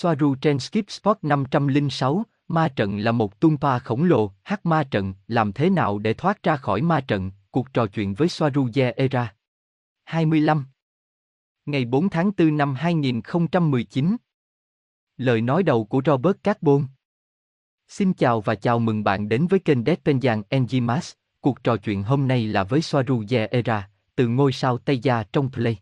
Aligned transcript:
Soaru 0.00 0.34
trên 0.34 0.58
Skip 0.58 0.90
Spot 0.90 1.18
506, 1.22 2.22
ma 2.48 2.68
trận 2.68 2.98
là 2.98 3.12
một 3.12 3.40
tumpa 3.40 3.78
khổng 3.78 4.04
lồ, 4.04 4.32
hát 4.42 4.66
ma 4.66 4.84
trận, 4.90 5.14
làm 5.28 5.52
thế 5.52 5.70
nào 5.70 5.98
để 5.98 6.14
thoát 6.14 6.42
ra 6.42 6.56
khỏi 6.56 6.82
ma 6.82 7.00
trận, 7.00 7.30
cuộc 7.50 7.72
trò 7.72 7.86
chuyện 7.86 8.14
với 8.14 8.28
Soaru 8.28 8.68
Era. 8.96 9.34
25. 10.04 10.64
Ngày 11.66 11.84
4 11.84 12.08
tháng 12.08 12.30
4 12.36 12.56
năm 12.56 12.74
2019 12.74 14.16
Lời 15.16 15.40
nói 15.40 15.62
đầu 15.62 15.84
của 15.84 16.02
Robert 16.06 16.36
Carbon 16.42 16.86
Xin 17.88 18.12
chào 18.12 18.40
và 18.40 18.54
chào 18.54 18.78
mừng 18.78 19.04
bạn 19.04 19.28
đến 19.28 19.46
với 19.46 19.58
kênh 19.58 19.84
Deadpenjan 19.84 20.42
Enzimas. 20.50 21.14
Cuộc 21.40 21.64
trò 21.64 21.76
chuyện 21.76 22.02
hôm 22.02 22.28
nay 22.28 22.46
là 22.46 22.64
với 22.64 22.82
Soaru 22.82 23.24
Era, 23.50 23.90
từ 24.14 24.28
ngôi 24.28 24.52
sao 24.52 24.78
Tây 24.78 24.98
Gia 24.98 25.22
trong 25.22 25.50
Play. 25.52 25.78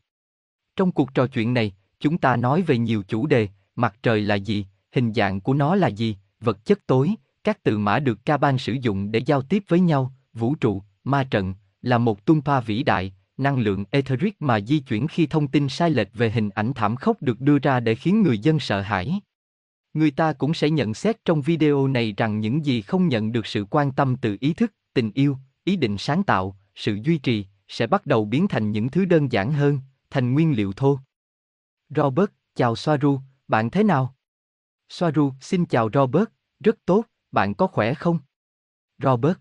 Trong 0.76 0.92
cuộc 0.92 1.14
trò 1.14 1.26
chuyện 1.26 1.54
này, 1.54 1.74
chúng 2.00 2.18
ta 2.18 2.36
nói 2.36 2.62
về 2.62 2.78
nhiều 2.78 3.02
chủ 3.08 3.26
đề, 3.26 3.48
mặt 3.77 3.96
trời 4.02 4.20
là 4.20 4.34
gì, 4.34 4.66
hình 4.92 5.12
dạng 5.12 5.40
của 5.40 5.54
nó 5.54 5.74
là 5.74 5.88
gì, 5.88 6.16
vật 6.41 6.64
chất 6.64 6.87
tối, 6.87 7.14
các 7.45 7.62
từ 7.62 7.78
mã 7.78 7.98
được 7.98 8.19
ca 8.24 8.37
ban 8.37 8.59
sử 8.59 8.73
dụng 8.73 9.12
để 9.12 9.19
giao 9.27 9.42
tiếp 9.42 9.64
với 9.69 9.80
nhau, 9.80 10.12
vũ 10.33 10.55
trụ, 10.55 10.83
ma 11.05 11.24
trận, 11.24 11.55
là 11.83 11.98
một 11.98 12.24
tumpa 12.24 12.60
vĩ 12.60 12.83
đại, 12.83 13.12
năng 13.36 13.59
lượng 13.59 13.84
etheric 13.91 14.42
mà 14.42 14.60
di 14.60 14.78
chuyển 14.78 15.09
khi 15.09 15.27
thông 15.27 15.48
tin 15.48 15.69
sai 15.69 15.91
lệch 15.91 16.14
về 16.14 16.30
hình 16.30 16.50
ảnh 16.50 16.74
thảm 16.74 16.97
khốc 16.97 17.23
được 17.23 17.41
đưa 17.41 17.59
ra 17.59 17.80
để 17.80 17.95
khiến 17.95 18.23
người 18.23 18.38
dân 18.38 18.59
sợ 18.59 18.80
hãi. 18.80 19.20
Người 19.95 20.11
ta 20.11 20.33
cũng 20.33 20.55
sẽ 20.55 20.70
nhận 20.70 20.95
xét 20.95 21.24
trong 21.24 21.42
video 21.42 21.88
này 21.88 22.14
rằng 22.16 22.41
những 22.41 22.64
gì 22.64 22.83
không 22.83 23.08
nhận 23.08 23.33
được 23.33 23.47
sự 23.47 23.66
quan 23.70 23.92
tâm 23.92 24.16
từ 24.16 24.36
ý 24.41 24.55
thức, 24.55 24.72
tình 24.95 25.11
yêu, 25.14 25.38
ý 25.64 25.77
định 25.77 25.98
sáng 25.98 26.22
tạo, 26.22 26.56
sự 26.74 26.98
duy 27.05 27.19
trì, 27.19 27.47
sẽ 27.69 27.86
bắt 27.86 28.06
đầu 28.06 28.24
biến 28.24 28.48
thành 28.48 28.70
những 28.70 28.88
thứ 28.88 29.05
đơn 29.05 29.33
giản 29.33 29.52
hơn, 29.52 29.80
thành 30.11 30.34
nguyên 30.34 30.56
liệu 30.56 30.72
thô. 30.72 30.98
Robert, 31.88 32.30
chào 32.55 32.77
Soaru, 32.77 33.20
bạn 33.48 33.70
thế 33.70 33.82
nào? 33.82 34.14
Soaru, 34.88 35.32
xin 35.41 35.66
chào 35.66 35.88
Robert, 35.92 36.28
rất 36.60 36.77
tốt, 36.84 37.05
bạn 37.32 37.55
có 37.55 37.66
khỏe 37.66 37.95
không? 37.95 38.19
Robert, 39.02 39.36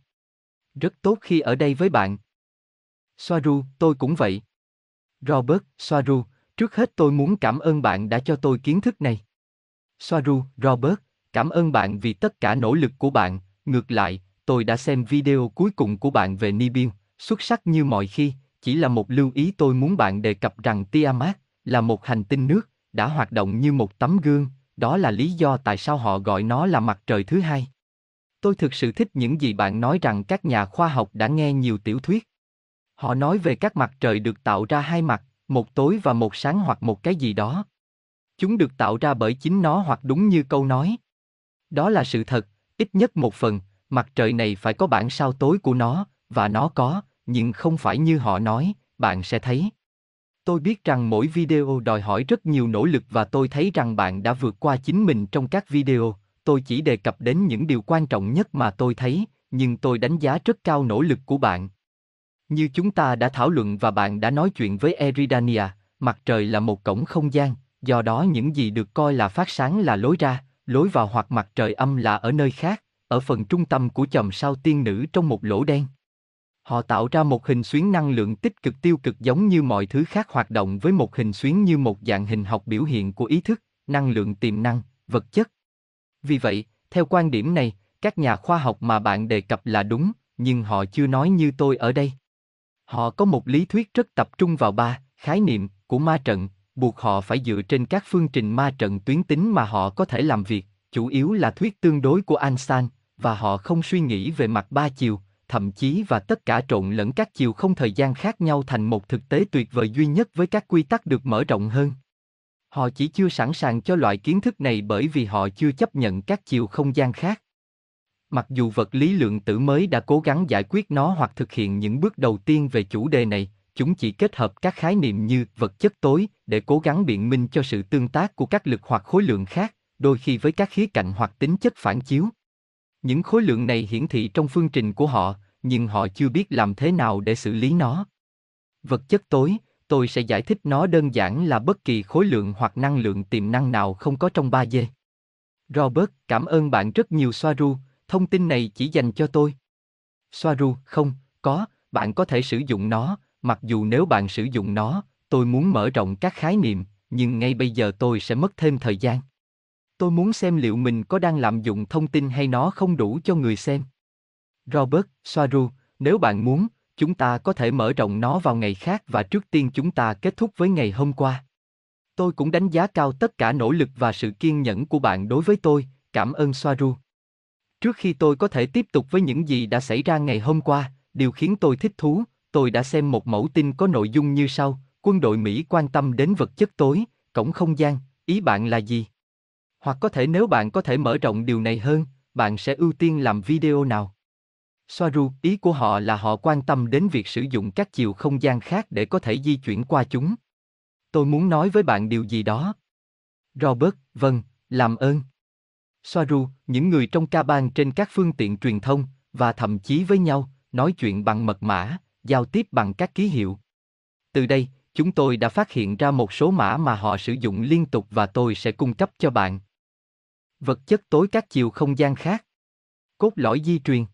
rất 0.76 0.94
tốt 1.02 1.18
khi 1.22 1.40
ở 1.40 1.56
đây 1.56 1.74
với 1.74 1.90
bạn. 1.90 2.18
Soaru, 3.18 3.64
tôi 3.80 3.96
cũng 3.96 4.16
vậy. 4.16 4.42
Robert, 5.22 5.62
Soaru, 5.78 6.24
trước 6.58 6.76
hết 6.76 6.96
tôi 6.96 7.12
muốn 7.12 7.38
cảm 7.38 7.60
ơn 7.60 7.82
bạn 7.82 8.10
đã 8.10 8.20
cho 8.20 8.36
tôi 8.36 8.60
kiến 8.60 8.82
thức 8.82 9.02
này. 9.02 9.22
Soaru, 10.00 10.44
Robert, 10.58 10.96
cảm 11.34 11.50
ơn 11.50 11.72
bạn 11.72 12.00
vì 12.00 12.14
tất 12.14 12.42
cả 12.42 12.56
nỗ 12.56 12.74
lực 12.74 12.92
của 12.98 13.10
bạn, 13.10 13.40
ngược 13.66 13.92
lại, 13.92 14.22
tôi 14.46 14.64
đã 14.64 14.78
xem 14.78 15.06
video 15.06 15.52
cuối 15.56 15.72
cùng 15.76 15.98
của 15.98 16.10
bạn 16.10 16.38
về 16.38 16.52
Nibiu, 16.52 16.92
xuất 17.20 17.42
sắc 17.42 17.68
như 17.68 17.86
mọi 17.86 18.08
khi, 18.08 18.34
chỉ 18.62 18.76
là 18.76 18.88
một 18.88 19.12
lưu 19.12 19.32
ý 19.36 19.52
tôi 19.52 19.74
muốn 19.74 19.98
bạn 19.98 20.22
đề 20.22 20.34
cập 20.34 20.64
rằng 20.64 20.86
Tiamat 20.86 21.40
là 21.64 21.82
một 21.82 22.06
hành 22.06 22.24
tinh 22.24 22.48
nước, 22.48 22.70
đã 22.96 23.08
hoạt 23.08 23.32
động 23.32 23.60
như 23.60 23.74
một 23.74 24.00
tấm 24.00 24.18
gương, 24.18 24.48
đó 24.78 24.98
là 24.98 25.12
lý 25.12 25.32
do 25.32 25.58
tại 25.58 25.78
sao 25.78 25.98
họ 25.98 26.20
gọi 26.20 26.44
nó 26.44 26.66
là 26.66 26.80
mặt 26.80 27.02
trời 27.08 27.24
thứ 27.24 27.40
hai. 27.40 27.68
Tôi 28.42 28.56
thực 28.56 28.74
sự 28.74 28.92
thích 28.92 29.10
những 29.14 29.42
gì 29.42 29.54
bạn 29.54 29.82
nói 29.82 30.00
rằng 30.02 30.24
các 30.24 30.46
nhà 30.46 30.66
khoa 30.66 30.88
học 30.88 31.10
đã 31.14 31.28
nghe 31.28 31.54
nhiều 31.54 31.78
tiểu 31.78 32.00
thuyết. 32.00 32.28
Họ 32.96 33.14
nói 33.14 33.38
về 33.38 33.56
các 33.56 33.76
mặt 33.76 33.92
trời 34.00 34.20
được 34.20 34.44
tạo 34.44 34.66
ra 34.70 34.80
hai 34.80 35.02
mặt, 35.02 35.24
một 35.48 35.76
tối 35.76 36.00
và 36.04 36.14
một 36.14 36.36
sáng 36.36 36.60
hoặc 36.60 36.84
một 36.84 37.04
cái 37.04 37.16
gì 37.16 37.34
đó. 37.34 37.66
Chúng 38.38 38.58
được 38.58 38.78
tạo 38.78 38.98
ra 38.98 39.14
bởi 39.14 39.34
chính 39.34 39.62
nó 39.62 39.80
hoặc 39.80 40.00
đúng 40.04 40.30
như 40.30 40.44
câu 40.44 40.66
nói. 40.66 40.98
Đó 41.70 41.90
là 41.90 42.04
sự 42.04 42.24
thật, 42.24 42.48
ít 42.78 42.90
nhất 42.94 43.18
một 43.18 43.34
phần, 43.34 43.60
mặt 43.90 44.10
trời 44.16 44.34
này 44.34 44.56
phải 44.56 44.74
có 44.74 44.88
bản 44.88 45.10
sao 45.10 45.34
tối 45.34 45.58
của 45.58 45.74
nó, 45.74 46.06
và 46.30 46.48
nó 46.48 46.70
có, 46.70 47.02
nhưng 47.26 47.52
không 47.52 47.78
phải 47.78 47.98
như 47.98 48.18
họ 48.18 48.40
nói, 48.40 48.74
bạn 48.98 49.24
sẽ 49.24 49.40
thấy. 49.40 49.70
Tôi 50.46 50.60
biết 50.60 50.84
rằng 50.84 51.10
mỗi 51.10 51.28
video 51.28 51.80
đòi 51.80 52.02
hỏi 52.02 52.26
rất 52.28 52.46
nhiều 52.46 52.68
nỗ 52.68 52.86
lực 52.86 53.04
và 53.10 53.24
tôi 53.24 53.48
thấy 53.48 53.72
rằng 53.74 53.96
bạn 53.96 54.24
đã 54.24 54.34
vượt 54.34 54.56
qua 54.60 54.78
chính 54.78 55.04
mình 55.04 55.26
trong 55.26 55.48
các 55.48 55.70
video. 55.70 56.16
Tôi 56.44 56.62
chỉ 56.62 56.82
đề 56.82 56.98
cập 56.98 57.22
đến 57.22 57.48
những 57.48 57.68
điều 57.68 57.82
quan 57.82 58.08
trọng 58.08 58.34
nhất 58.34 58.56
mà 58.56 58.72
tôi 58.72 58.96
thấy, 58.96 59.26
nhưng 59.52 59.78
tôi 59.78 59.98
đánh 59.98 60.20
giá 60.20 60.38
rất 60.46 60.64
cao 60.64 60.84
nỗ 60.84 61.02
lực 61.02 61.20
của 61.26 61.38
bạn. 61.38 61.70
Như 62.50 62.70
chúng 62.74 62.92
ta 62.92 63.16
đã 63.16 63.30
thảo 63.30 63.50
luận 63.50 63.78
và 63.78 63.92
bạn 63.92 64.20
đã 64.20 64.32
nói 64.32 64.50
chuyện 64.50 64.78
với 64.78 64.94
Eridania, 64.94 65.64
mặt 66.00 66.20
trời 66.26 66.46
là 66.46 66.60
một 66.60 66.84
cổng 66.84 67.06
không 67.06 67.34
gian, 67.34 67.56
do 67.82 68.02
đó 68.02 68.24
những 68.24 68.56
gì 68.56 68.70
được 68.70 68.94
coi 68.94 69.14
là 69.14 69.28
phát 69.28 69.50
sáng 69.50 69.80
là 69.80 69.96
lối 69.96 70.16
ra, 70.20 70.44
lối 70.66 70.90
vào 70.90 71.08
hoặc 71.08 71.32
mặt 71.32 71.50
trời 71.56 71.74
âm 71.74 71.96
là 71.96 72.16
ở 72.16 72.32
nơi 72.32 72.52
khác, 72.52 72.84
ở 73.08 73.20
phần 73.20 73.46
trung 73.46 73.66
tâm 73.66 73.90
của 73.90 74.06
chòm 74.12 74.32
sao 74.32 74.56
tiên 74.56 74.84
nữ 74.84 75.06
trong 75.14 75.30
một 75.30 75.44
lỗ 75.44 75.64
đen. 75.64 75.86
Họ 76.66 76.82
tạo 76.82 77.08
ra 77.12 77.24
một 77.24 77.48
hình 77.48 77.64
xuyến 77.64 77.92
năng 77.92 78.10
lượng 78.10 78.36
tích 78.36 78.64
cực 78.64 78.76
tiêu 78.82 78.98
cực 78.98 79.20
giống 79.20 79.48
như 79.48 79.62
mọi 79.64 79.86
thứ 79.86 80.04
khác 80.04 80.30
hoạt 80.30 80.52
động 80.52 80.80
với 80.80 80.92
một 80.92 81.16
hình 81.16 81.34
xuyến 81.34 81.64
như 81.64 81.78
một 81.78 81.98
dạng 82.02 82.26
hình 82.26 82.46
học 82.46 82.64
biểu 82.66 82.84
hiện 82.84 83.14
của 83.14 83.26
ý 83.26 83.42
thức, 83.42 83.62
năng 83.88 84.10
lượng 84.10 84.36
tiềm 84.36 84.64
năng, 84.64 84.82
vật 85.08 85.32
chất. 85.32 85.52
Vì 86.24 86.38
vậy, 86.38 86.66
theo 86.90 87.06
quan 87.06 87.32
điểm 87.32 87.54
này, 87.54 87.74
các 88.02 88.18
nhà 88.18 88.36
khoa 88.36 88.58
học 88.58 88.78
mà 88.80 89.00
bạn 89.00 89.28
đề 89.28 89.42
cập 89.42 89.66
là 89.66 89.84
đúng, 89.84 90.12
nhưng 90.38 90.64
họ 90.64 90.86
chưa 90.86 91.08
nói 91.08 91.30
như 91.30 91.52
tôi 91.58 91.78
ở 91.78 91.92
đây. 91.92 92.12
Họ 92.86 93.10
có 93.10 93.26
một 93.26 93.48
lý 93.48 93.66
thuyết 93.66 93.94
rất 93.94 94.16
tập 94.16 94.30
trung 94.38 94.56
vào 94.56 94.72
ba 94.72 95.00
khái 95.16 95.40
niệm 95.40 95.70
của 95.88 96.00
ma 96.00 96.18
trận, 96.18 96.50
buộc 96.76 97.00
họ 97.00 97.22
phải 97.22 97.42
dựa 97.46 97.62
trên 97.62 97.86
các 97.86 98.04
phương 98.08 98.28
trình 98.28 98.52
ma 98.52 98.76
trận 98.78 99.00
tuyến 99.00 99.24
tính 99.24 99.54
mà 99.54 99.66
họ 99.66 99.90
có 99.90 100.06
thể 100.06 100.22
làm 100.22 100.44
việc, 100.44 100.66
chủ 100.92 101.08
yếu 101.08 101.34
là 101.34 101.52
thuyết 101.52 101.82
tương 101.82 102.02
đối 102.02 102.22
của 102.22 102.36
Einstein, 102.36 102.88
và 103.18 103.36
họ 103.36 103.58
không 103.58 103.84
suy 103.84 104.00
nghĩ 104.00 104.32
về 104.32 104.48
mặt 104.48 104.68
ba 104.70 104.90
chiều, 104.90 105.22
thậm 105.48 105.72
chí 105.72 106.04
và 106.08 106.20
tất 106.20 106.46
cả 106.46 106.62
trộn 106.68 106.92
lẫn 106.92 107.12
các 107.12 107.34
chiều 107.34 107.54
không 107.54 107.76
thời 107.76 107.92
gian 107.92 108.14
khác 108.14 108.42
nhau 108.42 108.64
thành 108.64 108.86
một 108.86 109.10
thực 109.10 109.30
tế 109.30 109.46
tuyệt 109.52 109.70
vời 109.72 109.90
duy 109.90 110.06
nhất 110.06 110.30
với 110.36 110.48
các 110.48 110.68
quy 110.68 110.84
tắc 110.84 111.06
được 111.06 111.26
mở 111.26 111.44
rộng 111.44 111.70
hơn. 111.70 111.92
Họ 112.70 112.90
chỉ 112.90 113.08
chưa 113.08 113.30
sẵn 113.30 113.54
sàng 113.54 113.82
cho 113.82 113.96
loại 113.96 114.18
kiến 114.18 114.42
thức 114.42 114.62
này 114.62 114.82
bởi 114.82 115.08
vì 115.08 115.26
họ 115.26 115.50
chưa 115.50 115.72
chấp 115.72 115.96
nhận 115.96 116.22
các 116.22 116.46
chiều 116.46 116.68
không 116.68 116.96
gian 116.96 117.14
khác. 117.14 117.42
Mặc 118.30 118.46
dù 118.50 118.70
vật 118.70 118.96
lý 118.96 119.14
lượng 119.14 119.40
tử 119.40 119.60
mới 119.60 119.88
đã 119.88 120.00
cố 120.00 120.20
gắng 120.20 120.50
giải 120.50 120.64
quyết 120.70 120.92
nó 120.92 121.10
hoặc 121.18 121.32
thực 121.36 121.52
hiện 121.52 121.80
những 121.80 122.00
bước 122.00 122.18
đầu 122.18 122.38
tiên 122.38 122.70
về 122.72 122.84
chủ 122.84 123.08
đề 123.08 123.26
này, 123.26 123.52
chúng 123.76 123.96
chỉ 123.96 124.12
kết 124.12 124.36
hợp 124.36 124.62
các 124.62 124.76
khái 124.76 124.96
niệm 124.96 125.26
như 125.26 125.46
vật 125.58 125.80
chất 125.80 126.02
tối 126.02 126.28
để 126.46 126.62
cố 126.66 126.80
gắng 126.80 127.06
biện 127.06 127.30
minh 127.30 127.48
cho 127.48 127.64
sự 127.64 127.84
tương 127.84 128.08
tác 128.08 128.36
của 128.36 128.46
các 128.46 128.68
lực 128.68 128.82
hoặc 128.84 129.04
khối 129.04 129.24
lượng 129.24 129.46
khác, 129.46 129.76
đôi 130.00 130.18
khi 130.18 130.38
với 130.38 130.52
các 130.52 130.70
khía 130.72 130.88
cạnh 130.88 131.12
hoặc 131.12 131.32
tính 131.40 131.58
chất 131.58 131.74
phản 131.76 132.02
chiếu. 132.02 132.30
Những 133.06 133.24
khối 133.24 133.42
lượng 133.42 133.68
này 133.68 133.88
hiển 133.90 134.08
thị 134.08 134.28
trong 134.28 134.48
phương 134.48 134.70
trình 134.70 134.94
của 134.94 135.08
họ, 135.08 135.36
nhưng 135.64 135.88
họ 135.88 136.08
chưa 136.08 136.30
biết 136.30 136.48
làm 136.50 136.76
thế 136.76 136.92
nào 136.92 137.22
để 137.22 137.36
xử 137.36 137.54
lý 137.54 137.74
nó. 137.74 138.06
Vật 138.84 139.02
chất 139.10 139.30
tối, 139.30 139.58
tôi 139.88 140.08
sẽ 140.08 140.22
giải 140.22 140.42
thích 140.42 140.60
nó 140.64 140.88
đơn 140.88 141.16
giản 141.16 141.46
là 141.46 141.60
bất 141.60 141.86
kỳ 141.86 142.02
khối 142.02 142.26
lượng 142.26 142.54
hoặc 142.58 142.78
năng 142.78 142.98
lượng 142.98 143.24
tiềm 143.24 143.52
năng 143.52 143.72
nào 143.72 143.94
không 143.94 144.18
có 144.18 144.30
trong 144.30 144.50
3D. 144.50 144.86
Robert, 145.70 146.10
cảm 146.28 146.46
ơn 146.46 146.72
bạn 146.72 146.92
rất 146.92 147.12
nhiều 147.12 147.32
Soaru, 147.32 147.78
thông 148.08 148.28
tin 148.28 148.48
này 148.48 148.72
chỉ 148.76 148.88
dành 148.88 149.12
cho 149.12 149.28
tôi. 149.28 149.56
Soaru, 150.32 150.76
không, 150.86 151.14
có, 151.42 151.66
bạn 151.92 152.14
có 152.14 152.26
thể 152.26 152.42
sử 152.42 152.62
dụng 152.68 152.90
nó, 152.90 153.18
mặc 153.42 153.60
dù 153.62 153.86
nếu 153.86 154.06
bạn 154.06 154.28
sử 154.28 154.44
dụng 154.44 154.74
nó, 154.74 155.04
tôi 155.30 155.46
muốn 155.46 155.72
mở 155.72 155.90
rộng 155.90 156.16
các 156.16 156.34
khái 156.34 156.58
niệm, 156.58 156.86
nhưng 157.10 157.40
ngay 157.40 157.54
bây 157.54 157.72
giờ 157.72 157.92
tôi 158.00 158.20
sẽ 158.20 158.36
mất 158.36 158.58
thêm 158.58 158.80
thời 158.80 158.98
gian. 158.98 159.20
Tôi 159.98 160.12
muốn 160.12 160.34
xem 160.34 160.58
liệu 160.58 160.76
mình 160.76 161.04
có 161.04 161.20
đang 161.20 161.38
lạm 161.38 161.62
dụng 161.62 161.86
thông 161.86 162.08
tin 162.08 162.30
hay 162.30 162.48
nó 162.48 162.70
không 162.70 162.98
đủ 162.98 163.20
cho 163.24 163.36
người 163.36 163.56
xem. 163.56 163.84
Robert, 164.66 165.06
Soaru, 165.24 165.70
nếu 166.00 166.18
bạn 166.18 166.46
muốn, 166.46 166.68
chúng 166.98 167.14
ta 167.14 167.38
có 167.38 167.54
thể 167.54 167.72
mở 167.72 167.94
rộng 167.94 168.20
nó 168.20 168.40
vào 168.40 168.56
ngày 168.56 168.76
khác 168.76 169.04
và 169.08 169.24
trước 169.24 169.52
tiên 169.52 169.70
chúng 169.74 169.92
ta 169.92 170.14
kết 170.14 170.38
thúc 170.38 170.52
với 170.58 170.70
ngày 170.70 170.92
hôm 170.92 171.14
qua. 171.14 171.46
Tôi 172.16 172.32
cũng 172.32 172.52
đánh 172.52 172.70
giá 172.70 172.88
cao 172.88 173.12
tất 173.12 173.38
cả 173.38 173.52
nỗ 173.52 173.72
lực 173.72 173.90
và 173.96 174.12
sự 174.12 174.32
kiên 174.32 174.62
nhẫn 174.62 174.86
của 174.86 175.00
bạn 175.00 175.28
đối 175.28 175.44
với 175.44 175.58
tôi, 175.58 175.88
cảm 176.14 176.34
ơn 176.34 176.54
Soaru. 176.54 176.96
Trước 177.82 177.96
khi 177.96 178.14
tôi 178.14 178.36
có 178.36 178.48
thể 178.48 178.66
tiếp 178.66 178.86
tục 178.92 179.06
với 179.12 179.22
những 179.22 179.48
gì 179.48 179.66
đã 179.66 179.80
xảy 179.80 180.04
ra 180.04 180.18
ngày 180.18 180.40
hôm 180.40 180.62
qua, 180.62 180.92
điều 181.14 181.32
khiến 181.32 181.56
tôi 181.56 181.78
thích 181.78 181.94
thú, 181.98 182.24
tôi 182.52 182.72
đã 182.72 182.84
xem 182.84 183.12
một 183.12 183.28
mẫu 183.28 183.48
tin 183.54 183.74
có 183.74 183.88
nội 183.88 184.10
dung 184.10 184.34
như 184.34 184.48
sau, 184.48 184.80
quân 185.02 185.20
đội 185.20 185.38
Mỹ 185.38 185.66
quan 185.70 185.88
tâm 185.88 186.16
đến 186.16 186.34
vật 186.34 186.58
chất 186.58 186.78
tối, 186.78 187.04
cổng 187.34 187.52
không 187.52 187.80
gian, 187.80 187.98
ý 188.26 188.42
bạn 188.42 188.68
là 188.68 188.78
gì? 188.78 189.06
Hoặc 189.86 189.98
có 190.02 190.10
thể 190.10 190.28
nếu 190.28 190.48
bạn 190.48 190.72
có 190.72 190.82
thể 190.82 190.98
mở 190.98 191.18
rộng 191.18 191.46
điều 191.46 191.62
này 191.62 191.80
hơn, 191.80 192.06
bạn 192.34 192.58
sẽ 192.58 192.74
ưu 192.74 192.94
tiên 192.94 193.24
làm 193.24 193.42
video 193.42 193.84
nào? 193.84 194.16
Soaru, 194.88 195.32
ý 195.42 195.58
của 195.58 195.72
họ 195.72 196.00
là 196.00 196.16
họ 196.16 196.36
quan 196.36 196.62
tâm 196.62 196.90
đến 196.90 197.08
việc 197.08 197.28
sử 197.28 197.42
dụng 197.42 197.72
các 197.72 197.94
chiều 197.94 198.14
không 198.14 198.42
gian 198.42 198.60
khác 198.60 198.88
để 198.90 199.06
có 199.06 199.20
thể 199.20 199.42
di 199.42 199.56
chuyển 199.56 199.84
qua 199.84 200.04
chúng. 200.04 200.36
Tôi 201.12 201.26
muốn 201.26 201.50
nói 201.50 201.70
với 201.70 201.84
bạn 201.84 202.10
điều 202.10 202.24
gì 202.24 202.44
đó. 202.44 202.74
Robert, 203.56 203.94
vâng, 204.14 204.44
làm 204.70 204.96
ơn. 204.96 205.22
Soaru, 206.04 206.50
những 206.68 206.90
người 206.90 207.08
trong 207.08 207.28
ca 207.28 207.44
bang 207.44 207.70
trên 207.70 207.92
các 207.92 208.10
phương 208.12 208.34
tiện 208.34 208.58
truyền 208.58 208.80
thông, 208.80 209.06
và 209.34 209.54
thậm 209.54 209.80
chí 209.80 210.04
với 210.04 210.18
nhau, 210.18 210.50
nói 210.72 210.92
chuyện 210.92 211.26
bằng 211.26 211.46
mật 211.46 211.64
mã, 211.64 211.98
giao 212.24 212.46
tiếp 212.46 212.68
bằng 212.72 212.94
các 212.94 213.16
ký 213.16 213.28
hiệu. 213.28 213.60
Từ 214.32 214.46
đây, 214.46 214.68
chúng 214.94 215.12
tôi 215.12 215.38
đã 215.38 215.50
phát 215.50 215.72
hiện 215.72 215.98
ra 215.98 216.12
một 216.12 216.34
số 216.34 216.52
mã 216.52 216.78
mà 216.78 216.96
họ 216.96 217.18
sử 217.18 217.34
dụng 217.34 217.62
liên 217.62 217.86
tục 217.86 218.08
và 218.10 218.26
tôi 218.26 218.56
sẽ 218.56 218.72
cung 218.72 218.94
cấp 218.94 219.12
cho 219.18 219.30
bạn. 219.30 219.60
Vật 220.66 220.80
chất 220.86 221.02
tối 221.10 221.28
các 221.32 221.50
chiều 221.50 221.70
không 221.70 221.98
gian 221.98 222.16
khác. 222.16 222.46
Cốt 223.18 223.34
lõi 223.36 223.62
di 223.66 223.80
truyền. 223.80 224.06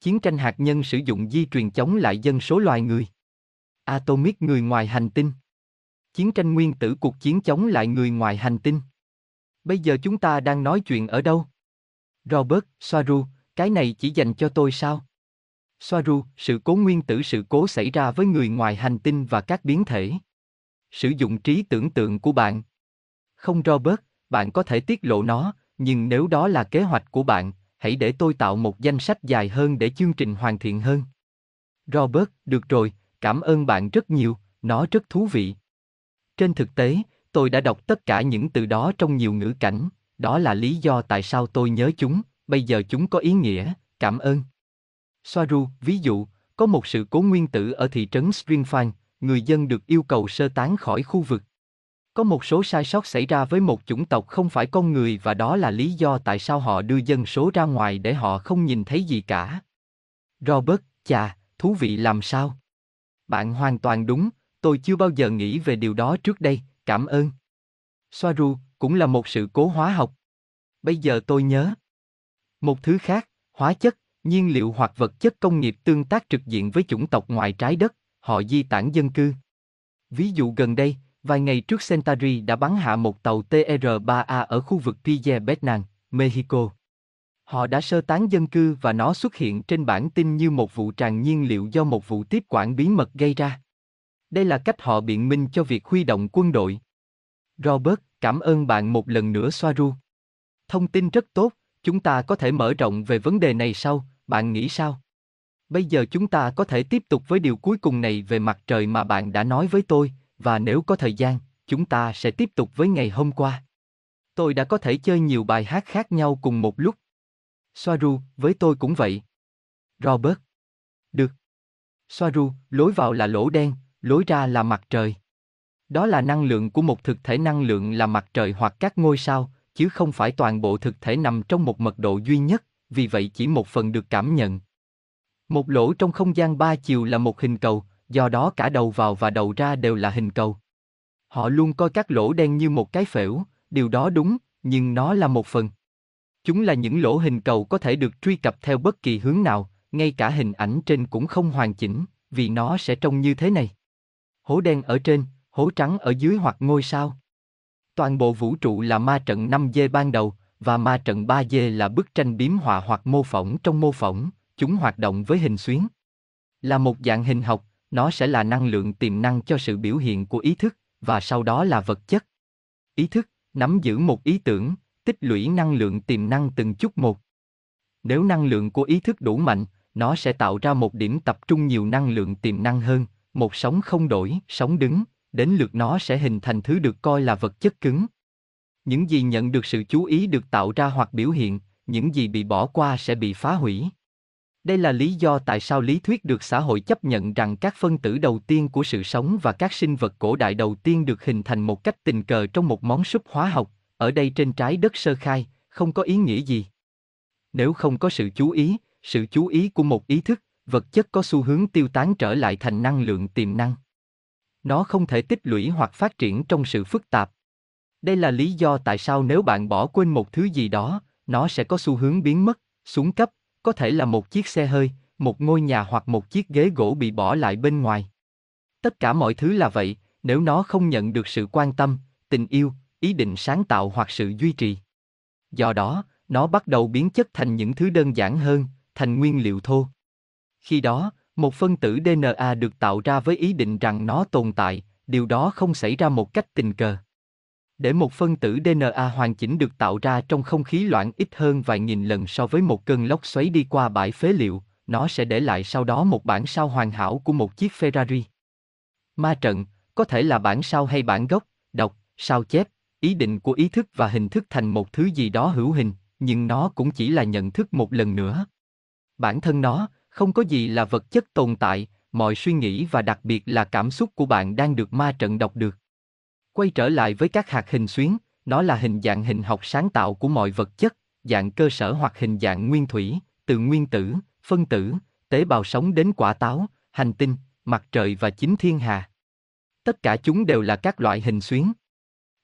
Chiến 0.00 0.20
tranh 0.20 0.38
hạt 0.38 0.54
nhân 0.58 0.82
sử 0.82 0.98
dụng 0.98 1.30
di 1.30 1.46
truyền 1.46 1.70
chống 1.70 1.96
lại 1.96 2.18
dân 2.18 2.40
số 2.40 2.58
loài 2.58 2.80
người. 2.80 3.06
Atomic 3.84 4.42
người 4.42 4.60
ngoài 4.60 4.86
hành 4.86 5.10
tinh. 5.10 5.32
Chiến 6.12 6.32
tranh 6.32 6.54
nguyên 6.54 6.74
tử 6.74 6.94
cuộc 7.00 7.14
chiến 7.20 7.40
chống 7.40 7.66
lại 7.66 7.86
người 7.86 8.10
ngoài 8.10 8.36
hành 8.36 8.58
tinh. 8.58 8.80
Bây 9.64 9.78
giờ 9.78 9.96
chúng 10.02 10.18
ta 10.18 10.40
đang 10.40 10.62
nói 10.62 10.80
chuyện 10.80 11.06
ở 11.08 11.22
đâu? 11.22 11.46
Robert, 12.24 12.64
Soaru, 12.80 13.26
cái 13.56 13.70
này 13.70 13.94
chỉ 13.98 14.10
dành 14.10 14.34
cho 14.34 14.48
tôi 14.48 14.72
sao? 14.72 15.06
Soaru, 15.80 16.24
sự 16.36 16.60
cố 16.64 16.76
nguyên 16.76 17.02
tử 17.02 17.22
sự 17.22 17.44
cố 17.48 17.68
xảy 17.68 17.90
ra 17.90 18.10
với 18.10 18.26
người 18.26 18.48
ngoài 18.48 18.76
hành 18.76 18.98
tinh 18.98 19.26
và 19.26 19.40
các 19.40 19.64
biến 19.64 19.84
thể. 19.84 20.12
Sử 20.90 21.08
dụng 21.08 21.38
trí 21.38 21.62
tưởng 21.62 21.90
tượng 21.90 22.18
của 22.18 22.32
bạn. 22.32 22.62
Không 23.34 23.62
Robert, 23.64 24.00
bạn 24.30 24.50
có 24.52 24.62
thể 24.62 24.80
tiết 24.80 24.98
lộ 25.02 25.22
nó, 25.22 25.54
nhưng 25.78 26.08
nếu 26.08 26.26
đó 26.26 26.48
là 26.48 26.64
kế 26.64 26.82
hoạch 26.82 27.12
của 27.12 27.22
bạn, 27.22 27.52
hãy 27.78 27.96
để 27.96 28.12
tôi 28.12 28.34
tạo 28.34 28.56
một 28.56 28.80
danh 28.80 28.98
sách 28.98 29.22
dài 29.22 29.48
hơn 29.48 29.78
để 29.78 29.90
chương 29.90 30.12
trình 30.12 30.34
hoàn 30.34 30.58
thiện 30.58 30.80
hơn. 30.80 31.02
Robert, 31.86 32.28
được 32.46 32.68
rồi, 32.68 32.92
cảm 33.20 33.40
ơn 33.40 33.66
bạn 33.66 33.90
rất 33.90 34.10
nhiều, 34.10 34.36
nó 34.62 34.86
rất 34.90 35.10
thú 35.10 35.26
vị. 35.26 35.54
Trên 36.36 36.54
thực 36.54 36.74
tế, 36.74 36.96
tôi 37.32 37.50
đã 37.50 37.60
đọc 37.60 37.86
tất 37.86 38.06
cả 38.06 38.22
những 38.22 38.48
từ 38.48 38.66
đó 38.66 38.92
trong 38.98 39.16
nhiều 39.16 39.32
ngữ 39.32 39.54
cảnh, 39.60 39.88
đó 40.18 40.38
là 40.38 40.54
lý 40.54 40.76
do 40.76 41.02
tại 41.02 41.22
sao 41.22 41.46
tôi 41.46 41.70
nhớ 41.70 41.90
chúng, 41.96 42.22
bây 42.46 42.62
giờ 42.62 42.82
chúng 42.88 43.06
có 43.06 43.18
ý 43.18 43.32
nghĩa, 43.32 43.72
cảm 44.00 44.18
ơn. 44.18 44.42
Soaru, 45.24 45.68
ví 45.80 45.98
dụ, 45.98 46.26
có 46.56 46.66
một 46.66 46.86
sự 46.86 47.06
cố 47.10 47.20
nguyên 47.20 47.46
tử 47.46 47.72
ở 47.72 47.88
thị 47.88 48.08
trấn 48.10 48.30
Springfield, 48.30 48.90
người 49.20 49.42
dân 49.42 49.68
được 49.68 49.86
yêu 49.86 50.02
cầu 50.02 50.28
sơ 50.28 50.48
tán 50.48 50.76
khỏi 50.76 51.02
khu 51.02 51.20
vực. 51.20 51.42
Có 52.18 52.24
một 52.24 52.44
số 52.44 52.62
sai 52.62 52.84
sót 52.84 53.06
xảy 53.06 53.26
ra 53.26 53.44
với 53.44 53.60
một 53.60 53.80
chủng 53.86 54.04
tộc 54.04 54.26
không 54.26 54.48
phải 54.48 54.66
con 54.66 54.92
người 54.92 55.20
và 55.22 55.34
đó 55.34 55.56
là 55.56 55.70
lý 55.70 55.92
do 55.92 56.18
tại 56.18 56.38
sao 56.38 56.60
họ 56.60 56.82
đưa 56.82 56.96
dân 56.96 57.26
số 57.26 57.50
ra 57.54 57.64
ngoài 57.64 57.98
để 57.98 58.14
họ 58.14 58.38
không 58.38 58.64
nhìn 58.64 58.84
thấy 58.84 59.04
gì 59.04 59.20
cả. 59.20 59.60
Robert, 60.40 60.80
chà, 61.04 61.36
thú 61.58 61.74
vị 61.74 61.96
làm 61.96 62.22
sao? 62.22 62.58
Bạn 63.28 63.54
hoàn 63.54 63.78
toàn 63.78 64.06
đúng, 64.06 64.28
tôi 64.60 64.78
chưa 64.78 64.96
bao 64.96 65.10
giờ 65.10 65.30
nghĩ 65.30 65.58
về 65.58 65.76
điều 65.76 65.94
đó 65.94 66.16
trước 66.22 66.40
đây, 66.40 66.60
cảm 66.86 67.06
ơn. 67.06 67.30
Soaru, 68.10 68.56
cũng 68.78 68.94
là 68.94 69.06
một 69.06 69.28
sự 69.28 69.48
cố 69.52 69.66
hóa 69.66 69.92
học. 69.92 70.14
Bây 70.82 70.96
giờ 70.96 71.20
tôi 71.26 71.42
nhớ. 71.42 71.74
Một 72.60 72.82
thứ 72.82 72.98
khác, 72.98 73.28
hóa 73.52 73.74
chất, 73.74 73.98
nhiên 74.24 74.52
liệu 74.52 74.72
hoặc 74.72 74.92
vật 74.96 75.20
chất 75.20 75.40
công 75.40 75.60
nghiệp 75.60 75.76
tương 75.84 76.04
tác 76.04 76.28
trực 76.28 76.46
diện 76.46 76.70
với 76.70 76.82
chủng 76.82 77.06
tộc 77.06 77.28
ngoài 77.28 77.52
trái 77.52 77.76
đất, 77.76 77.94
họ 78.20 78.42
di 78.42 78.62
tản 78.62 78.92
dân 78.92 79.10
cư. 79.10 79.32
Ví 80.10 80.30
dụ 80.30 80.54
gần 80.56 80.76
đây, 80.76 80.96
vài 81.28 81.40
ngày 81.40 81.60
trước 81.60 81.80
Centauri 81.88 82.40
đã 82.40 82.56
bắn 82.56 82.76
hạ 82.76 82.96
một 82.96 83.22
tàu 83.22 83.42
TR-3A 83.50 84.46
ở 84.46 84.60
khu 84.60 84.78
vực 84.78 84.96
Pille 85.04 85.38
Betnan, 85.38 85.82
Mexico. 86.10 86.70
Họ 87.44 87.66
đã 87.66 87.80
sơ 87.80 88.00
tán 88.00 88.32
dân 88.32 88.46
cư 88.46 88.76
và 88.80 88.92
nó 88.92 89.14
xuất 89.14 89.34
hiện 89.34 89.62
trên 89.62 89.86
bản 89.86 90.10
tin 90.10 90.36
như 90.36 90.50
một 90.50 90.74
vụ 90.74 90.90
tràn 90.90 91.22
nhiên 91.22 91.48
liệu 91.48 91.68
do 91.72 91.84
một 91.84 92.08
vụ 92.08 92.24
tiếp 92.24 92.44
quản 92.48 92.76
bí 92.76 92.88
mật 92.88 93.12
gây 93.14 93.34
ra. 93.34 93.60
Đây 94.30 94.44
là 94.44 94.58
cách 94.58 94.82
họ 94.82 95.00
biện 95.00 95.28
minh 95.28 95.48
cho 95.52 95.64
việc 95.64 95.84
huy 95.84 96.04
động 96.04 96.28
quân 96.32 96.52
đội. 96.52 96.80
Robert, 97.64 97.98
cảm 98.20 98.40
ơn 98.40 98.66
bạn 98.66 98.92
một 98.92 99.08
lần 99.08 99.32
nữa 99.32 99.50
Soaru. 99.50 99.94
Thông 100.68 100.86
tin 100.86 101.10
rất 101.10 101.26
tốt, 101.34 101.52
chúng 101.82 102.00
ta 102.00 102.22
có 102.22 102.36
thể 102.36 102.52
mở 102.52 102.74
rộng 102.74 103.04
về 103.04 103.18
vấn 103.18 103.40
đề 103.40 103.54
này 103.54 103.74
sau, 103.74 104.06
bạn 104.26 104.52
nghĩ 104.52 104.68
sao? 104.68 105.00
Bây 105.68 105.84
giờ 105.84 106.04
chúng 106.10 106.28
ta 106.28 106.50
có 106.50 106.64
thể 106.64 106.82
tiếp 106.82 107.02
tục 107.08 107.22
với 107.28 107.38
điều 107.38 107.56
cuối 107.56 107.78
cùng 107.78 108.00
này 108.00 108.22
về 108.22 108.38
mặt 108.38 108.58
trời 108.66 108.86
mà 108.86 109.04
bạn 109.04 109.32
đã 109.32 109.44
nói 109.44 109.66
với 109.66 109.82
tôi, 109.82 110.12
và 110.38 110.58
nếu 110.58 110.82
có 110.82 110.96
thời 110.96 111.14
gian, 111.14 111.38
chúng 111.66 111.84
ta 111.84 112.12
sẽ 112.12 112.30
tiếp 112.30 112.50
tục 112.54 112.70
với 112.76 112.88
ngày 112.88 113.08
hôm 113.08 113.32
qua. 113.32 113.64
Tôi 114.34 114.54
đã 114.54 114.64
có 114.64 114.78
thể 114.78 114.96
chơi 114.96 115.20
nhiều 115.20 115.44
bài 115.44 115.64
hát 115.64 115.84
khác 115.86 116.12
nhau 116.12 116.38
cùng 116.42 116.60
một 116.60 116.80
lúc. 116.80 116.94
Soaru, 117.74 118.20
với 118.36 118.54
tôi 118.54 118.76
cũng 118.76 118.94
vậy. 118.94 119.22
Robert. 119.98 120.38
Được. 121.12 121.32
Soaru, 122.08 122.52
lối 122.70 122.92
vào 122.92 123.12
là 123.12 123.26
lỗ 123.26 123.50
đen, 123.50 123.74
lối 124.00 124.24
ra 124.26 124.46
là 124.46 124.62
mặt 124.62 124.82
trời. 124.90 125.14
Đó 125.88 126.06
là 126.06 126.20
năng 126.20 126.44
lượng 126.44 126.70
của 126.70 126.82
một 126.82 127.04
thực 127.04 127.18
thể 127.24 127.38
năng 127.38 127.62
lượng 127.62 127.92
là 127.92 128.06
mặt 128.06 128.26
trời 128.34 128.52
hoặc 128.52 128.76
các 128.80 128.98
ngôi 128.98 129.18
sao, 129.18 129.52
chứ 129.74 129.88
không 129.88 130.12
phải 130.12 130.32
toàn 130.32 130.60
bộ 130.60 130.76
thực 130.76 131.00
thể 131.00 131.16
nằm 131.16 131.42
trong 131.48 131.64
một 131.64 131.80
mật 131.80 131.98
độ 131.98 132.18
duy 132.18 132.38
nhất, 132.38 132.64
vì 132.90 133.06
vậy 133.06 133.30
chỉ 133.34 133.46
một 133.46 133.66
phần 133.66 133.92
được 133.92 134.10
cảm 134.10 134.34
nhận. 134.34 134.60
Một 135.48 135.70
lỗ 135.70 135.92
trong 135.94 136.12
không 136.12 136.36
gian 136.36 136.58
ba 136.58 136.76
chiều 136.76 137.04
là 137.04 137.18
một 137.18 137.40
hình 137.40 137.58
cầu, 137.58 137.84
do 138.08 138.28
đó 138.28 138.50
cả 138.50 138.68
đầu 138.68 138.90
vào 138.90 139.14
và 139.14 139.30
đầu 139.30 139.52
ra 139.56 139.76
đều 139.76 139.94
là 139.94 140.10
hình 140.10 140.30
cầu. 140.30 140.56
Họ 141.28 141.48
luôn 141.48 141.72
coi 141.72 141.90
các 141.90 142.10
lỗ 142.10 142.32
đen 142.32 142.56
như 142.56 142.70
một 142.70 142.92
cái 142.92 143.04
phễu, 143.04 143.42
điều 143.70 143.88
đó 143.88 144.10
đúng, 144.10 144.36
nhưng 144.62 144.94
nó 144.94 145.14
là 145.14 145.28
một 145.28 145.46
phần. 145.46 145.70
Chúng 146.44 146.60
là 146.60 146.74
những 146.74 147.02
lỗ 147.02 147.16
hình 147.16 147.40
cầu 147.40 147.64
có 147.64 147.78
thể 147.78 147.96
được 147.96 148.22
truy 148.22 148.36
cập 148.36 148.56
theo 148.62 148.78
bất 148.78 149.02
kỳ 149.02 149.18
hướng 149.18 149.42
nào, 149.42 149.70
ngay 149.92 150.12
cả 150.12 150.28
hình 150.28 150.52
ảnh 150.52 150.80
trên 150.86 151.06
cũng 151.06 151.26
không 151.26 151.50
hoàn 151.50 151.74
chỉnh, 151.74 152.04
vì 152.30 152.48
nó 152.48 152.76
sẽ 152.76 152.94
trông 152.94 153.20
như 153.20 153.34
thế 153.34 153.50
này. 153.50 153.70
Hố 154.42 154.60
đen 154.60 154.82
ở 154.82 154.98
trên, 154.98 155.24
hố 155.50 155.70
trắng 155.70 155.98
ở 155.98 156.10
dưới 156.10 156.36
hoặc 156.36 156.56
ngôi 156.60 156.82
sao. 156.82 157.16
Toàn 157.94 158.18
bộ 158.18 158.32
vũ 158.32 158.56
trụ 158.56 158.80
là 158.80 158.98
ma 158.98 159.18
trận 159.18 159.48
5D 159.48 159.90
ban 159.90 160.12
đầu, 160.12 160.34
và 160.60 160.76
ma 160.76 160.98
trận 160.98 161.26
3D 161.26 161.76
là 161.76 161.88
bức 161.88 162.14
tranh 162.14 162.36
biếm 162.36 162.58
họa 162.58 162.80
hoặc 162.86 163.06
mô 163.06 163.22
phỏng 163.22 163.58
trong 163.62 163.80
mô 163.80 163.92
phỏng, 163.92 164.30
chúng 164.56 164.76
hoạt 164.76 164.98
động 164.98 165.24
với 165.24 165.38
hình 165.38 165.56
xuyến. 165.56 165.86
Là 166.62 166.78
một 166.78 166.96
dạng 167.04 167.24
hình 167.24 167.42
học, 167.42 167.64
nó 167.90 168.10
sẽ 168.10 168.26
là 168.26 168.42
năng 168.42 168.66
lượng 168.66 168.92
tiềm 168.92 169.22
năng 169.22 169.42
cho 169.42 169.58
sự 169.58 169.76
biểu 169.76 169.96
hiện 169.96 170.26
của 170.26 170.38
ý 170.38 170.54
thức, 170.54 170.76
và 171.00 171.20
sau 171.20 171.42
đó 171.42 171.64
là 171.64 171.80
vật 171.80 172.08
chất. 172.08 172.26
Ý 172.94 173.06
thức, 173.06 173.28
nắm 173.54 173.78
giữ 173.82 173.98
một 173.98 174.24
ý 174.24 174.38
tưởng, 174.38 174.74
tích 175.04 175.16
lũy 175.20 175.48
năng 175.48 175.72
lượng 175.72 176.00
tiềm 176.00 176.28
năng 176.28 176.50
từng 176.56 176.74
chút 176.74 176.98
một. 176.98 177.20
Nếu 178.02 178.24
năng 178.24 178.44
lượng 178.44 178.70
của 178.70 178.82
ý 178.82 179.00
thức 179.00 179.20
đủ 179.20 179.36
mạnh, 179.36 179.64
nó 179.94 180.14
sẽ 180.14 180.32
tạo 180.32 180.58
ra 180.62 180.74
một 180.74 180.94
điểm 180.94 181.20
tập 181.20 181.38
trung 181.48 181.66
nhiều 181.66 181.86
năng 181.86 182.10
lượng 182.10 182.34
tiềm 182.34 182.62
năng 182.62 182.80
hơn, 182.80 183.06
một 183.34 183.54
sóng 183.54 183.80
không 183.80 184.08
đổi, 184.08 184.38
sóng 184.48 184.78
đứng, 184.78 185.04
đến 185.32 185.50
lượt 185.50 185.74
nó 185.74 185.98
sẽ 185.98 186.18
hình 186.18 186.40
thành 186.40 186.62
thứ 186.62 186.78
được 186.78 187.02
coi 187.02 187.20
là 187.20 187.34
vật 187.34 187.60
chất 187.60 187.80
cứng. 187.80 188.06
Những 188.84 189.10
gì 189.10 189.22
nhận 189.22 189.52
được 189.52 189.66
sự 189.66 189.84
chú 189.88 190.04
ý 190.04 190.26
được 190.26 190.50
tạo 190.50 190.72
ra 190.76 190.86
hoặc 190.86 191.14
biểu 191.14 191.30
hiện, 191.30 191.60
những 191.86 192.14
gì 192.14 192.28
bị 192.28 192.44
bỏ 192.44 192.66
qua 192.66 192.96
sẽ 192.96 193.14
bị 193.14 193.32
phá 193.32 193.54
hủy. 193.54 193.88
Đây 194.68 194.78
là 194.78 194.92
lý 194.92 195.12
do 195.12 195.38
tại 195.38 195.60
sao 195.60 195.80
lý 195.80 195.98
thuyết 195.98 196.24
được 196.24 196.42
xã 196.42 196.60
hội 196.60 196.80
chấp 196.80 197.04
nhận 197.04 197.34
rằng 197.34 197.56
các 197.56 197.74
phân 197.76 197.98
tử 197.98 198.18
đầu 198.18 198.38
tiên 198.46 198.68
của 198.68 198.82
sự 198.82 199.02
sống 199.02 199.38
và 199.42 199.52
các 199.52 199.72
sinh 199.72 199.96
vật 199.96 200.14
cổ 200.18 200.36
đại 200.36 200.54
đầu 200.54 200.74
tiên 200.74 201.04
được 201.04 201.24
hình 201.24 201.42
thành 201.42 201.60
một 201.60 201.84
cách 201.84 202.04
tình 202.04 202.22
cờ 202.22 202.46
trong 202.46 202.68
một 202.68 202.84
món 202.84 203.04
súp 203.04 203.22
hóa 203.28 203.48
học, 203.48 203.70
ở 203.96 204.10
đây 204.10 204.30
trên 204.30 204.52
trái 204.52 204.76
đất 204.76 204.96
sơ 204.96 205.14
khai, 205.14 205.46
không 205.68 205.92
có 205.92 206.02
ý 206.02 206.16
nghĩa 206.16 206.40
gì. 206.40 206.66
Nếu 207.52 207.72
không 207.72 207.98
có 207.98 208.10
sự 208.10 208.30
chú 208.34 208.50
ý, 208.50 208.76
sự 209.02 209.26
chú 209.30 209.46
ý 209.46 209.68
của 209.68 209.82
một 209.82 210.06
ý 210.06 210.20
thức, 210.20 210.42
vật 210.66 210.92
chất 210.92 211.12
có 211.12 211.22
xu 211.22 211.42
hướng 211.42 211.66
tiêu 211.66 211.88
tán 211.88 212.14
trở 212.14 212.34
lại 212.34 212.56
thành 212.56 212.82
năng 212.82 213.02
lượng 213.02 213.28
tiềm 213.28 213.56
năng. 213.56 213.74
Nó 214.62 214.84
không 214.84 215.06
thể 215.06 215.22
tích 215.22 215.40
lũy 215.42 215.68
hoặc 215.68 215.94
phát 215.94 216.18
triển 216.18 216.44
trong 216.44 216.64
sự 216.64 216.84
phức 216.84 217.10
tạp. 217.10 217.30
Đây 218.02 218.16
là 218.16 218.30
lý 218.30 218.52
do 218.52 218.78
tại 218.78 218.98
sao 218.98 219.22
nếu 219.22 219.42
bạn 219.42 219.68
bỏ 219.68 219.86
quên 219.86 220.08
một 220.08 220.32
thứ 220.32 220.44
gì 220.44 220.68
đó, 220.68 221.02
nó 221.26 221.48
sẽ 221.48 221.64
có 221.64 221.78
xu 221.78 221.96
hướng 221.96 222.22
biến 222.22 222.44
mất, 222.44 222.60
xuống 222.84 223.12
cấp, 223.12 223.30
có 223.68 223.72
thể 223.72 223.90
là 223.90 224.04
một 224.04 224.30
chiếc 224.30 224.46
xe 224.46 224.66
hơi, 224.66 224.90
một 225.18 225.40
ngôi 225.40 225.60
nhà 225.60 225.82
hoặc 225.82 226.08
một 226.08 226.30
chiếc 226.30 226.48
ghế 226.48 226.70
gỗ 226.76 226.94
bị 226.94 227.10
bỏ 227.10 227.34
lại 227.34 227.56
bên 227.56 227.82
ngoài. 227.82 228.10
Tất 228.82 229.00
cả 229.00 229.12
mọi 229.12 229.34
thứ 229.34 229.52
là 229.52 229.68
vậy, 229.68 229.96
nếu 230.22 230.40
nó 230.40 230.62
không 230.62 230.88
nhận 230.88 231.12
được 231.12 231.28
sự 231.28 231.46
quan 231.52 231.72
tâm, 231.72 231.98
tình 232.28 232.46
yêu, 232.46 232.72
ý 233.00 233.12
định 233.12 233.36
sáng 233.36 233.64
tạo 233.64 233.88
hoặc 233.88 234.10
sự 234.10 234.32
duy 234.38 234.52
trì. 234.52 234.78
Do 235.52 235.72
đó, 235.72 236.04
nó 236.28 236.46
bắt 236.46 236.66
đầu 236.66 236.88
biến 236.88 237.10
chất 237.10 237.28
thành 237.34 237.56
những 237.56 237.72
thứ 237.72 237.90
đơn 237.90 238.16
giản 238.16 238.38
hơn, 238.38 238.64
thành 238.94 239.18
nguyên 239.18 239.42
liệu 239.42 239.60
thô. 239.60 239.86
Khi 240.60 240.80
đó, 240.80 241.12
một 241.36 241.54
phân 241.54 241.76
tử 241.76 241.98
DNA 242.04 242.54
được 242.54 242.78
tạo 242.78 243.00
ra 243.04 243.20
với 243.20 243.36
ý 243.36 243.52
định 243.52 243.78
rằng 243.78 244.06
nó 244.06 244.24
tồn 244.24 244.52
tại, 244.52 244.82
điều 245.06 245.26
đó 245.26 245.50
không 245.50 245.74
xảy 245.74 245.96
ra 245.96 246.08
một 246.08 246.34
cách 246.34 246.54
tình 246.54 246.72
cờ. 246.74 246.96
Để 247.78 247.92
một 247.92 248.12
phân 248.12 248.36
tử 248.36 248.58
DNA 248.64 249.08
hoàn 249.08 249.34
chỉnh 249.34 249.58
được 249.58 249.78
tạo 249.78 249.98
ra 250.02 250.20
trong 250.20 250.42
không 250.42 250.64
khí 250.64 250.84
loãng 250.84 251.12
ít 251.16 251.28
hơn 251.36 251.62
vài 251.62 251.80
nghìn 251.80 252.04
lần 252.04 252.26
so 252.26 252.46
với 252.46 252.62
một 252.62 252.84
cơn 252.84 253.04
lốc 253.04 253.26
xoáy 253.26 253.48
đi 253.48 253.66
qua 253.70 253.88
bãi 253.88 254.12
phế 254.12 254.32
liệu, 254.32 254.62
nó 254.86 255.08
sẽ 255.08 255.24
để 255.24 255.40
lại 255.40 255.64
sau 255.64 255.84
đó 255.84 256.04
một 256.04 256.24
bản 256.24 256.46
sao 256.46 256.68
hoàn 256.68 256.90
hảo 256.90 257.18
của 257.18 257.32
một 257.32 257.56
chiếc 257.56 257.72
Ferrari. 257.72 258.22
Ma 259.16 259.34
trận, 259.34 259.64
có 259.94 260.04
thể 260.04 260.22
là 260.22 260.38
bản 260.38 260.62
sao 260.62 260.86
hay 260.86 261.02
bản 261.02 261.26
gốc, 261.26 261.44
đọc, 261.72 261.96
sao 262.16 262.44
chép, 262.44 262.68
ý 263.00 263.14
định 263.14 263.40
của 263.40 263.52
ý 263.52 263.68
thức 263.68 263.88
và 263.94 264.08
hình 264.08 264.28
thức 264.28 264.44
thành 264.50 264.66
một 264.66 264.92
thứ 264.92 265.04
gì 265.04 265.28
đó 265.28 265.46
hữu 265.46 265.72
hình, 265.72 265.92
nhưng 266.18 266.46
nó 266.46 266.68
cũng 266.74 266.90
chỉ 266.90 267.08
là 267.08 267.24
nhận 267.24 267.50
thức 267.50 267.74
một 267.74 267.92
lần 267.92 268.16
nữa. 268.16 268.46
Bản 269.18 269.40
thân 269.40 269.60
nó, 269.60 269.88
không 270.08 270.32
có 270.32 270.42
gì 270.42 270.68
là 270.68 270.84
vật 270.84 271.10
chất 271.10 271.34
tồn 271.34 271.56
tại, 271.56 271.86
mọi 272.12 272.34
suy 272.34 272.52
nghĩ 272.52 272.84
và 272.84 273.02
đặc 273.02 273.20
biệt 273.22 273.42
là 273.46 273.64
cảm 273.64 273.90
xúc 273.90 274.10
của 274.14 274.26
bạn 274.26 274.56
đang 274.56 274.76
được 274.76 274.92
ma 274.92 275.12
trận 275.12 275.38
đọc 275.38 275.56
được. 275.56 275.76
Quay 276.58 276.70
trở 276.70 276.88
lại 276.88 277.14
với 277.14 277.28
các 277.28 277.50
hạt 277.50 277.70
hình 277.70 277.86
xuyến, 277.86 278.16
nó 278.46 278.62
là 278.62 278.76
hình 278.76 279.00
dạng 279.02 279.24
hình 279.24 279.42
học 279.42 279.60
sáng 279.62 279.90
tạo 279.90 280.14
của 280.14 280.28
mọi 280.28 280.50
vật 280.50 280.78
chất, 280.78 280.96
dạng 281.24 281.50
cơ 281.50 281.70
sở 281.70 281.92
hoặc 281.92 282.18
hình 282.18 282.38
dạng 282.38 282.68
nguyên 282.68 282.86
thủy, 282.86 283.18
từ 283.46 283.58
nguyên 283.58 283.86
tử, 283.86 284.14
phân 284.44 284.66
tử, 284.66 284.94
tế 285.28 285.44
bào 285.44 285.64
sống 285.64 285.94
đến 285.94 286.12
quả 286.12 286.34
táo, 286.34 286.66
hành 286.90 287.12
tinh, 287.12 287.36
mặt 287.64 287.84
trời 287.92 288.14
và 288.20 288.30
chính 288.30 288.56
thiên 288.56 288.78
hà. 288.78 289.10
Tất 289.84 290.02
cả 290.02 290.16
chúng 290.16 290.46
đều 290.46 290.60
là 290.60 290.76
các 290.76 291.00
loại 291.00 291.20
hình 291.20 291.40
xuyến. 291.40 291.72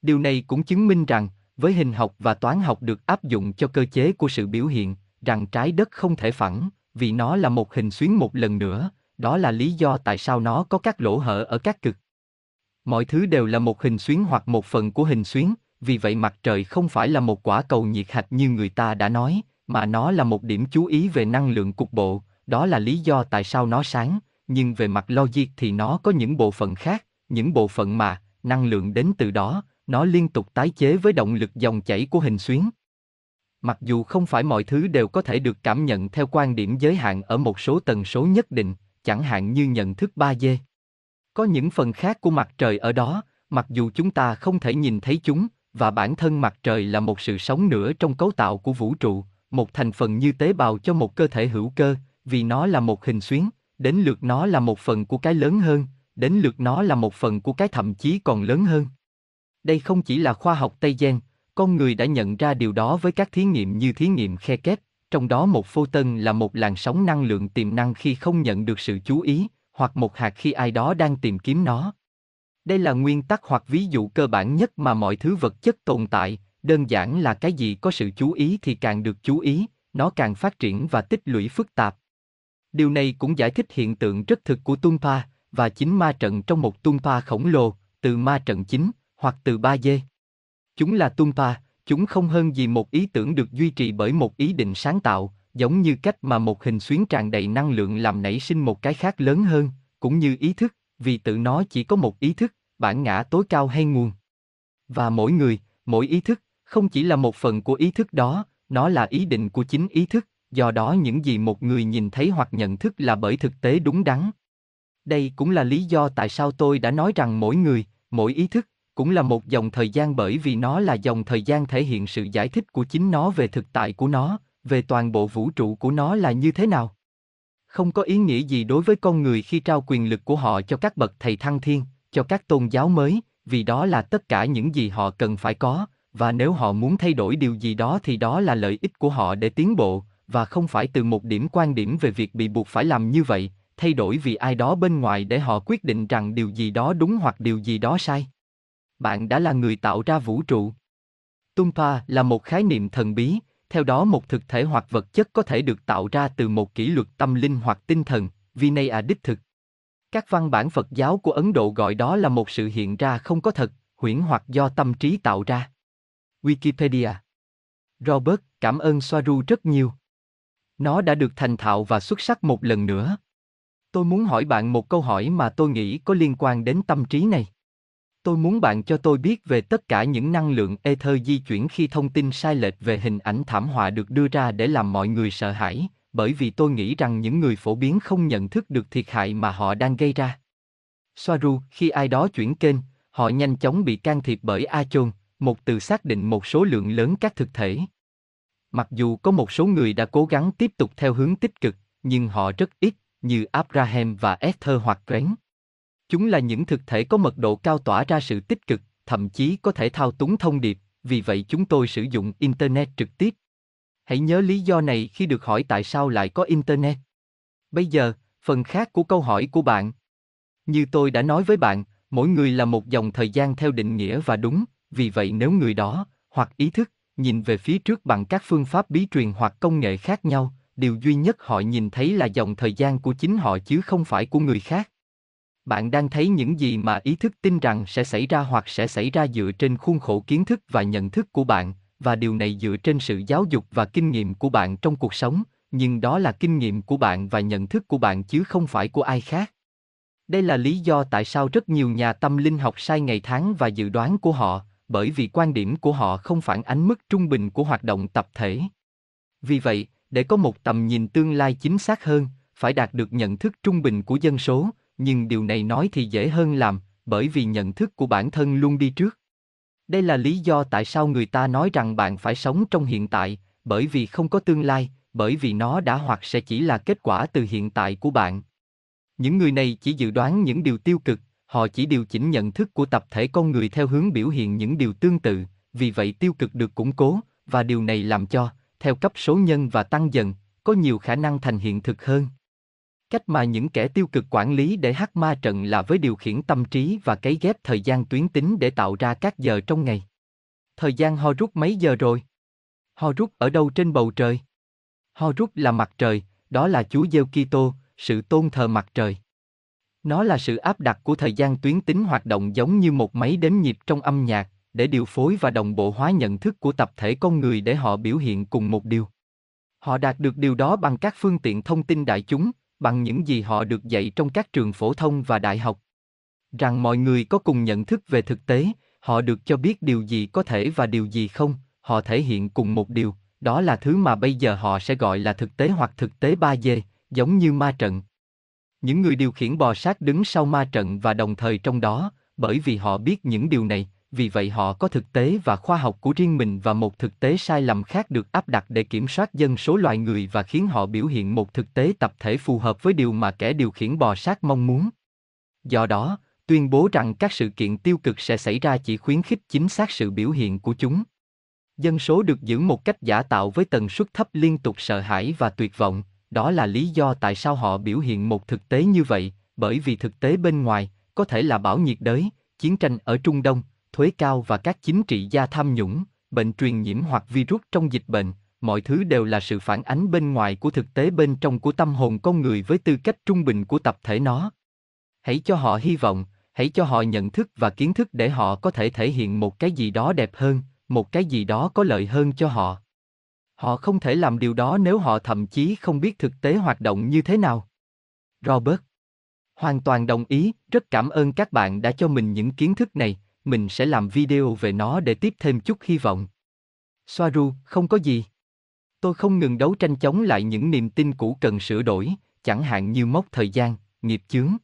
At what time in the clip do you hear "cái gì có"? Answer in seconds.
77.34-77.90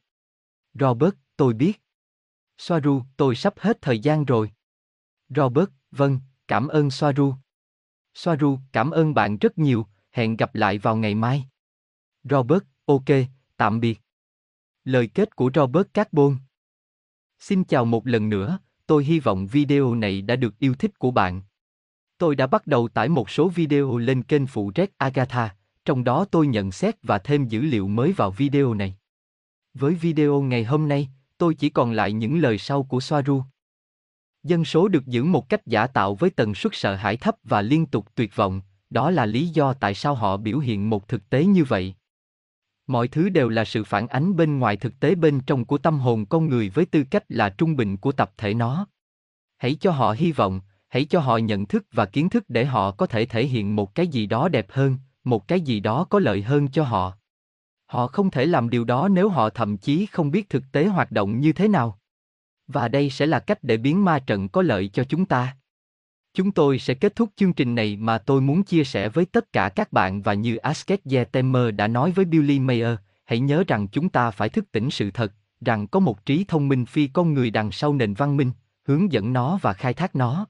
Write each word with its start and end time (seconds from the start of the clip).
Robert, 0.73 1.13
tôi 1.37 1.53
biết. 1.53 1.81
Soaru, 2.57 3.01
tôi 3.17 3.35
sắp 3.35 3.53
hết 3.57 3.77
thời 3.81 3.99
gian 3.99 4.25
rồi. 4.25 4.51
Robert, 5.29 5.69
vâng, 5.91 6.19
cảm 6.47 6.67
ơn 6.67 6.91
Soaru. 6.91 7.33
Soaru, 8.13 8.59
cảm 8.71 8.91
ơn 8.91 9.13
bạn 9.13 9.37
rất 9.37 9.57
nhiều, 9.57 9.85
hẹn 10.11 10.37
gặp 10.37 10.55
lại 10.55 10.77
vào 10.77 10.95
ngày 10.95 11.15
mai. 11.15 11.45
Robert, 12.23 12.63
ok, 12.85 13.05
tạm 13.57 13.79
biệt. 13.79 14.01
Lời 14.83 15.07
kết 15.07 15.35
của 15.35 15.51
Robert 15.55 15.87
Carbon 15.93 16.37
Xin 17.39 17.63
chào 17.63 17.85
một 17.85 18.07
lần 18.07 18.29
nữa, 18.29 18.59
tôi 18.91 19.03
hy 19.03 19.19
vọng 19.19 19.47
video 19.47 19.95
này 19.95 20.21
đã 20.21 20.35
được 20.35 20.59
yêu 20.59 20.73
thích 20.73 20.99
của 20.99 21.11
bạn. 21.11 21.41
Tôi 22.17 22.35
đã 22.35 22.47
bắt 22.47 22.67
đầu 22.67 22.87
tải 22.87 23.09
một 23.09 23.29
số 23.29 23.49
video 23.49 23.97
lên 23.97 24.23
kênh 24.23 24.47
phụ 24.47 24.71
Red 24.75 24.89
Agatha, 24.97 25.55
trong 25.85 26.03
đó 26.03 26.25
tôi 26.31 26.47
nhận 26.47 26.71
xét 26.71 26.95
và 27.03 27.17
thêm 27.17 27.47
dữ 27.47 27.61
liệu 27.61 27.87
mới 27.87 28.11
vào 28.11 28.31
video 28.31 28.73
này. 28.73 28.95
Với 29.73 29.93
video 29.93 30.41
ngày 30.41 30.63
hôm 30.63 30.87
nay, 30.87 31.09
tôi 31.37 31.55
chỉ 31.55 31.69
còn 31.69 31.91
lại 31.91 32.13
những 32.13 32.39
lời 32.39 32.57
sau 32.57 32.83
của 32.83 32.99
Soaru. 32.99 33.43
Dân 34.43 34.65
số 34.65 34.87
được 34.87 35.05
giữ 35.05 35.23
một 35.23 35.49
cách 35.49 35.65
giả 35.65 35.87
tạo 35.87 36.15
với 36.15 36.29
tần 36.29 36.55
suất 36.55 36.75
sợ 36.75 36.95
hãi 36.95 37.17
thấp 37.17 37.35
và 37.43 37.61
liên 37.61 37.85
tục 37.85 38.05
tuyệt 38.15 38.35
vọng, 38.35 38.61
đó 38.89 39.11
là 39.11 39.25
lý 39.25 39.47
do 39.47 39.73
tại 39.73 39.93
sao 39.93 40.15
họ 40.15 40.37
biểu 40.37 40.59
hiện 40.59 40.89
một 40.89 41.07
thực 41.07 41.29
tế 41.29 41.45
như 41.45 41.63
vậy. 41.63 41.95
Mọi 42.91 43.07
thứ 43.07 43.29
đều 43.29 43.49
là 43.49 43.65
sự 43.65 43.83
phản 43.83 44.07
ánh 44.07 44.35
bên 44.35 44.59
ngoài 44.59 44.77
thực 44.77 44.99
tế 44.99 45.15
bên 45.15 45.39
trong 45.39 45.65
của 45.65 45.77
tâm 45.77 45.99
hồn 45.99 46.25
con 46.25 46.49
người 46.49 46.69
với 46.69 46.85
tư 46.85 47.03
cách 47.03 47.23
là 47.29 47.49
trung 47.49 47.75
bình 47.75 47.97
của 47.97 48.11
tập 48.11 48.31
thể 48.37 48.53
nó. 48.53 48.87
Hãy 49.57 49.75
cho 49.75 49.91
họ 49.91 50.11
hy 50.11 50.31
vọng, 50.31 50.61
hãy 50.89 51.05
cho 51.05 51.19
họ 51.19 51.37
nhận 51.37 51.65
thức 51.65 51.85
và 51.91 52.05
kiến 52.05 52.29
thức 52.29 52.45
để 52.47 52.65
họ 52.65 52.91
có 52.91 53.05
thể 53.05 53.25
thể 53.25 53.45
hiện 53.45 53.75
một 53.75 53.95
cái 53.95 54.07
gì 54.07 54.25
đó 54.25 54.49
đẹp 54.49 54.65
hơn, 54.69 54.97
một 55.23 55.47
cái 55.47 55.61
gì 55.61 55.79
đó 55.79 56.03
có 56.09 56.19
lợi 56.19 56.41
hơn 56.41 56.67
cho 56.67 56.83
họ. 56.83 57.13
Họ 57.85 58.07
không 58.07 58.31
thể 58.31 58.45
làm 58.45 58.69
điều 58.69 58.83
đó 58.83 59.07
nếu 59.07 59.29
họ 59.29 59.49
thậm 59.49 59.77
chí 59.77 60.05
không 60.05 60.31
biết 60.31 60.49
thực 60.49 60.63
tế 60.71 60.85
hoạt 60.85 61.11
động 61.11 61.39
như 61.39 61.53
thế 61.53 61.67
nào. 61.67 61.99
Và 62.67 62.87
đây 62.87 63.09
sẽ 63.09 63.25
là 63.25 63.39
cách 63.39 63.59
để 63.61 63.77
biến 63.77 64.05
ma 64.05 64.19
trận 64.19 64.49
có 64.49 64.61
lợi 64.61 64.87
cho 64.87 65.03
chúng 65.03 65.25
ta. 65.25 65.55
Chúng 66.33 66.51
tôi 66.51 66.79
sẽ 66.79 66.93
kết 66.93 67.15
thúc 67.15 67.29
chương 67.35 67.53
trình 67.53 67.75
này 67.75 67.97
mà 67.97 68.17
tôi 68.17 68.41
muốn 68.41 68.63
chia 68.63 68.83
sẻ 68.83 69.09
với 69.09 69.25
tất 69.25 69.53
cả 69.53 69.69
các 69.69 69.93
bạn 69.93 70.21
và 70.21 70.33
như 70.33 70.55
Asket 70.55 70.99
Yetemer 71.11 71.75
đã 71.75 71.87
nói 71.87 72.11
với 72.11 72.25
Billy 72.25 72.59
Mayer, 72.59 72.95
hãy 73.25 73.39
nhớ 73.39 73.63
rằng 73.67 73.87
chúng 73.87 74.09
ta 74.09 74.31
phải 74.31 74.49
thức 74.49 74.71
tỉnh 74.71 74.89
sự 74.89 75.11
thật, 75.11 75.33
rằng 75.65 75.87
có 75.87 75.99
một 75.99 76.25
trí 76.25 76.45
thông 76.47 76.67
minh 76.67 76.85
phi 76.85 77.07
con 77.07 77.33
người 77.33 77.49
đằng 77.49 77.71
sau 77.71 77.93
nền 77.93 78.13
văn 78.13 78.37
minh, 78.37 78.51
hướng 78.87 79.11
dẫn 79.11 79.33
nó 79.33 79.59
và 79.61 79.73
khai 79.73 79.93
thác 79.93 80.15
nó. 80.15 80.45